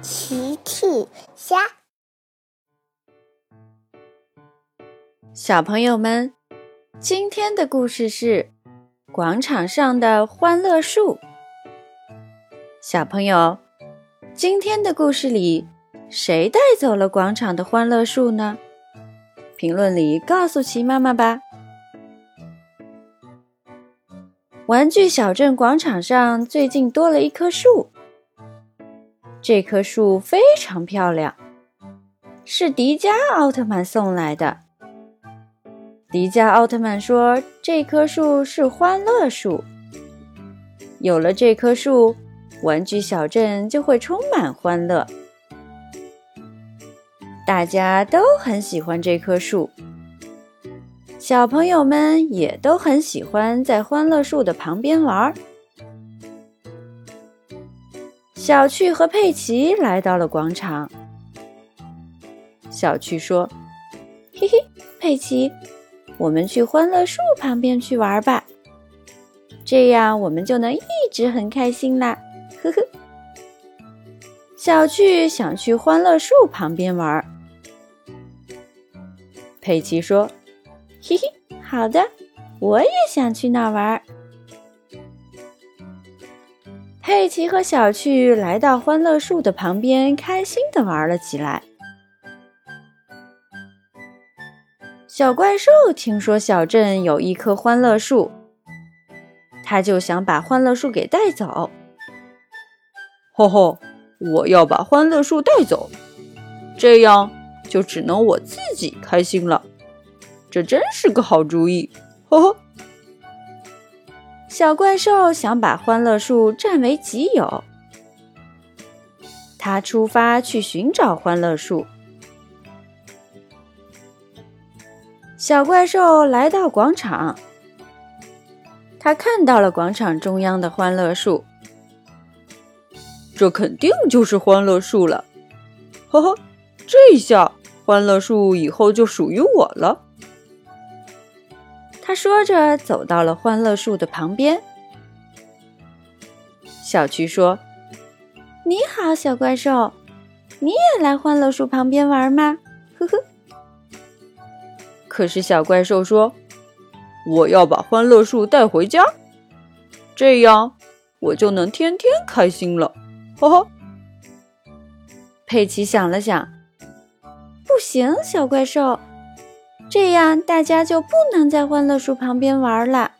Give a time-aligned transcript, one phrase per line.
[0.00, 1.56] 奇趣虾，
[5.34, 6.32] 小朋友们，
[7.00, 8.50] 今天的故事是
[9.10, 11.18] 广场上的欢乐树。
[12.80, 13.58] 小朋友，
[14.32, 15.66] 今天的故事里，
[16.08, 18.56] 谁带走了广场的欢乐树呢？
[19.56, 21.40] 评论里告诉奇妈妈吧。
[24.66, 27.90] 玩具小镇广场上最近多了一棵树，
[29.40, 31.34] 这棵树非常漂亮，
[32.44, 34.58] 是迪迦奥特曼送来的。
[36.10, 39.62] 迪迦奥特曼说：“这棵树是欢乐树，
[41.00, 42.16] 有了这棵树，
[42.62, 45.06] 玩具小镇就会充满欢乐。
[47.46, 49.70] 大家都很喜欢这棵树。”
[51.18, 55.32] 小朋友们也都很喜欢在欢乐树的旁边玩。
[58.48, 60.90] 小趣和佩奇来到了广场。
[62.70, 63.46] 小趣说
[64.32, 64.64] ：“嘿嘿，
[64.98, 65.52] 佩奇，
[66.16, 68.42] 我们去欢乐树旁边去玩吧，
[69.66, 70.80] 这样我们就能一
[71.12, 72.18] 直很开心啦。”
[72.64, 72.82] 呵呵。
[74.56, 77.22] 小趣想去欢乐树旁边玩。
[79.60, 80.26] 佩奇说。
[81.02, 82.02] 嘿嘿，好的，
[82.60, 84.00] 我也想去那玩。
[87.08, 91.62] 佩奇和小趣来到欢乐树的旁边，开心的玩了起来。
[95.06, 98.30] 小怪兽听说小镇有一棵欢乐树，
[99.64, 101.70] 他就想把欢乐树给带走。
[103.32, 103.78] 吼吼，
[104.34, 105.88] 我要把欢乐树带走，
[106.76, 107.30] 这样
[107.70, 109.64] 就只能我自己开心了。
[110.50, 111.90] 这真是个好主意，
[112.28, 112.56] 呵呵。
[114.48, 117.62] 小怪兽想把欢乐树占为己有，
[119.58, 121.86] 他出发去寻找欢乐树。
[125.36, 127.38] 小怪兽来到广场，
[128.98, 131.44] 他看到了广场中央的欢乐树，
[133.36, 135.24] 这肯定就是欢乐树了，
[136.08, 136.36] 呵呵。
[136.86, 137.52] 这下
[137.84, 140.00] 欢乐树以后就属于我了。
[142.08, 144.62] 他说着，走到了欢乐树的旁边。
[146.82, 147.58] 小菊说
[148.64, 149.92] ：“你好，小怪兽，
[150.58, 152.56] 你也来欢乐树旁边玩吗？”
[152.98, 153.22] 呵呵。
[155.06, 156.32] 可是小怪兽说
[157.28, 159.04] ：“我要把欢乐树带回家，
[160.16, 160.72] 这样
[161.20, 162.94] 我就能天天开心了。”
[163.38, 163.68] 呵呵。
[165.44, 166.48] 佩奇想了想
[167.68, 168.98] ：“不行，小怪兽。”
[169.90, 173.12] 这样大家就不能在欢乐树旁边玩了。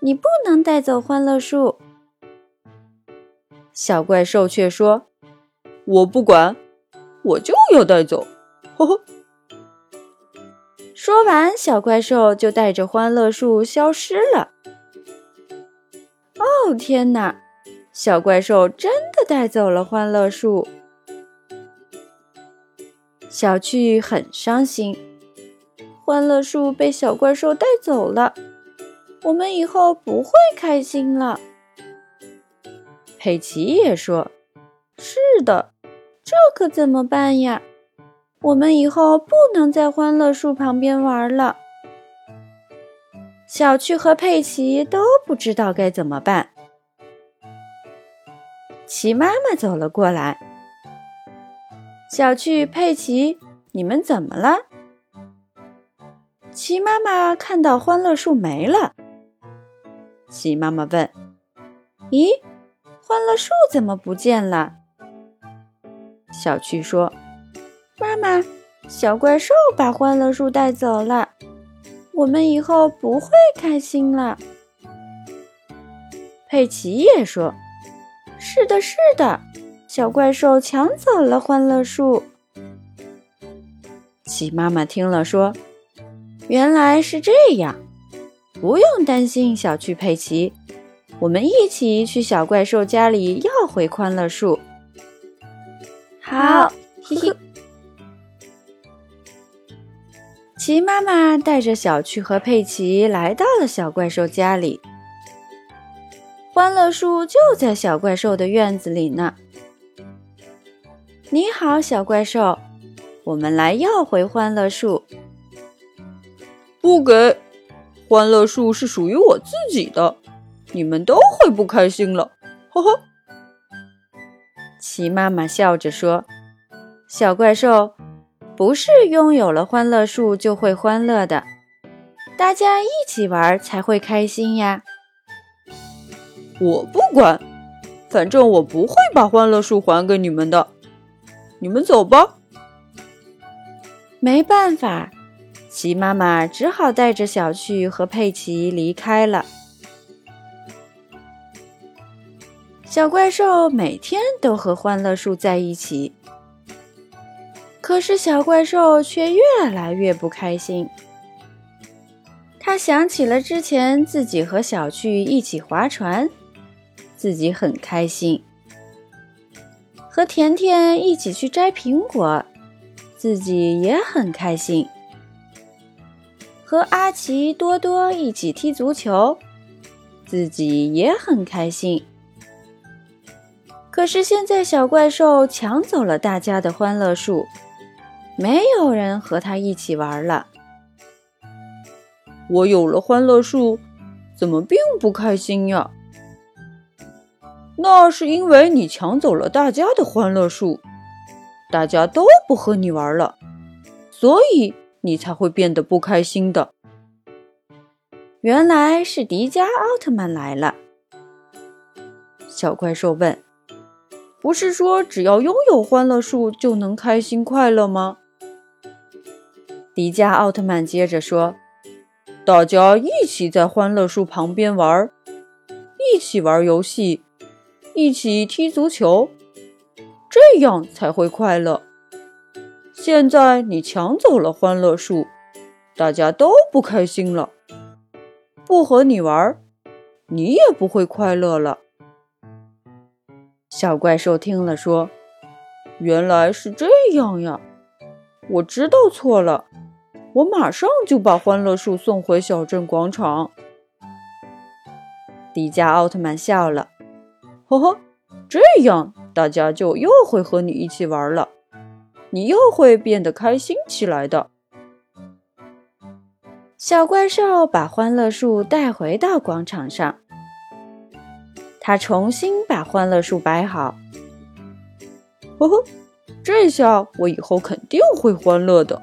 [0.00, 1.78] 你不能带走欢乐树。
[3.72, 5.06] 小怪兽却说
[5.86, 6.56] ：“我不管，
[7.22, 8.26] 我就要带走。”
[8.76, 9.00] 呵呵。
[10.94, 14.50] 说完，小怪兽就带着欢乐树消失了。
[16.38, 17.40] 哦，天哪！
[17.92, 20.68] 小怪兽真的带走了欢乐树。
[23.28, 24.96] 小趣很伤心。
[26.08, 28.32] 欢乐树被小怪兽带走了，
[29.24, 31.38] 我们以后不会开心了。
[33.18, 34.30] 佩奇也说
[34.96, 35.72] ：“是的，
[36.24, 37.60] 这可怎么办呀？
[38.40, 41.58] 我们以后不能在欢乐树旁边玩了。”
[43.46, 46.48] 小趣和佩奇都不知道该怎么办。
[48.86, 50.40] 奇妈妈走了过来
[52.10, 53.38] ：“小趣、佩奇，
[53.72, 54.67] 你们怎么了？”
[56.58, 58.92] 齐妈妈看到欢乐树没了，
[60.28, 61.08] 齐妈妈问
[62.10, 62.30] ：“咦，
[63.00, 64.72] 欢乐树怎么不见了？”
[66.34, 67.12] 小趣说
[67.96, 68.44] ：“妈妈，
[68.88, 71.28] 小怪兽把欢乐树带走了，
[72.12, 74.36] 我们以后不会开心了。”
[76.50, 77.54] 佩奇也说
[78.36, 79.40] ：“是的，是的，
[79.86, 82.24] 小怪兽抢走了欢乐树。”
[84.26, 85.52] 齐妈妈听了说。
[86.48, 87.76] 原来是这样，
[88.54, 90.52] 不用担心，小趣佩奇，
[91.20, 94.58] 我们一起去小怪兽家里要回欢乐树。
[96.22, 96.72] 好，
[97.04, 97.36] 嘿嘿。
[100.58, 104.80] 奇妈妈带着小趣和佩奇来到了小怪兽家里，
[106.52, 109.34] 欢乐树就在小怪兽的院子里呢。
[111.30, 112.58] 你好，小怪兽，
[113.24, 115.04] 我们来要回欢乐树。
[116.88, 117.38] 不给，
[118.08, 120.16] 欢乐树是属于我自己的，
[120.72, 122.30] 你们都会不开心了，
[122.70, 123.00] 呵呵。
[124.80, 126.24] 齐妈妈笑着说
[127.06, 127.92] ：“小怪兽，
[128.56, 131.44] 不是拥有了欢乐树就会欢乐的，
[132.38, 134.82] 大家一起玩才会开心呀。”
[136.58, 137.38] 我不管，
[138.08, 140.68] 反正我不会把欢乐树还给你们的。
[141.58, 142.36] 你们走吧。
[144.20, 145.10] 没办法，
[145.68, 149.44] 鸡妈妈只好带着小趣和佩奇离开了。
[152.84, 156.12] 小怪兽每天都和欢乐树在一起，
[157.82, 160.88] 可是小怪兽却越来越不开心。
[162.58, 166.28] 他想起了之前自己和小趣一起划船，
[167.16, 168.42] 自己很开心；
[170.10, 172.44] 和甜甜一起去摘苹果，
[173.16, 174.86] 自己也很开心；
[176.70, 179.38] 和阿奇多多一起踢足球，
[180.26, 182.04] 自己也很开心。
[183.90, 187.46] 可是现在，小怪兽抢走了大家的欢乐树，
[188.36, 190.48] 没有人和他一起玩了。
[192.50, 193.78] 我有了欢乐树，
[194.36, 195.90] 怎么并不开心呀？
[197.78, 200.78] 那是因为你抢走了大家的欢乐树，
[201.72, 203.36] 大家都不和你玩了，
[204.10, 206.72] 所以你才会变得不开心的。
[208.40, 210.74] 原来是迪迦奥特曼来了。
[212.48, 213.38] 小怪兽问。
[214.40, 218.18] 不是说只要拥有欢乐树就能开心快乐吗？
[219.96, 221.56] 迪迦奥特曼接着说
[222.46, 225.10] ：“大家一起在欢乐树旁边玩，
[226.14, 227.22] 一起玩游戏，
[227.94, 229.28] 一起踢足球，
[230.30, 231.82] 这样才会快乐。
[233.00, 235.24] 现在你抢走了欢乐树，
[235.94, 237.50] 大家都不开心了，
[238.66, 239.56] 不和你玩，
[240.26, 241.78] 你也不会快乐了。”
[243.70, 245.08] 小怪兽听了说
[246.00, 247.60] ：“原来是这样呀，
[248.50, 249.66] 我知道错了，
[250.34, 253.52] 我马上就把欢乐树送回小镇广场。”
[255.54, 256.88] 迪迦奥特曼笑了
[257.68, 257.96] ：“呵呵，
[258.48, 261.48] 这样大家就又会和你一起玩了，
[262.30, 264.50] 你又会变得开心起来的。”
[266.78, 270.16] 小怪兽把欢乐树带回到广场上。
[271.80, 273.96] 他重新把欢乐树摆好，
[275.58, 275.84] 呵呵，
[276.44, 279.00] 这下我以后肯定会欢乐的。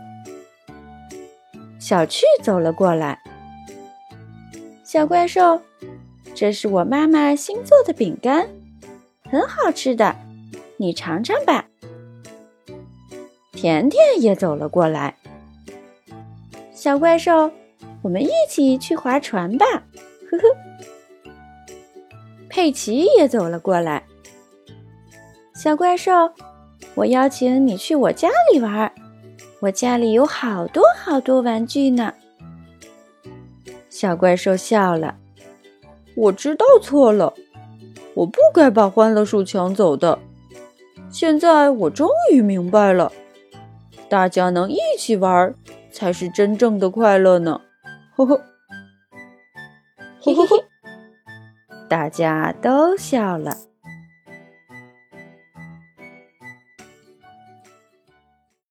[1.80, 3.19] 小趣走了过来，
[4.83, 5.60] 小怪兽，
[6.33, 8.48] 这是我妈妈新做的饼干，
[9.30, 10.16] 很好吃的，
[10.78, 11.66] 你尝尝吧。
[13.65, 15.17] 甜甜也走了过来，
[16.71, 17.50] 小怪兽，
[18.03, 19.65] 我们一起去划船吧，
[20.29, 20.44] 呵呵。
[22.47, 24.03] 佩奇也走了过来，
[25.56, 26.12] 小怪兽，
[26.94, 28.94] 我邀请你去我家里玩，
[29.62, 32.13] 我家里有好多好多玩具呢。
[33.89, 35.15] 小怪兽笑了，
[36.15, 37.33] 我知道错了，
[38.13, 40.19] 我不该把欢乐树抢走的。
[41.09, 43.11] 现在我终于明白了，
[44.15, 45.53] 大家能一起玩
[45.91, 47.59] 才是真正的快乐呢。
[48.15, 48.41] 呵呵，
[50.21, 50.56] 嘿嘿嘿。
[51.89, 53.57] 大家都笑了。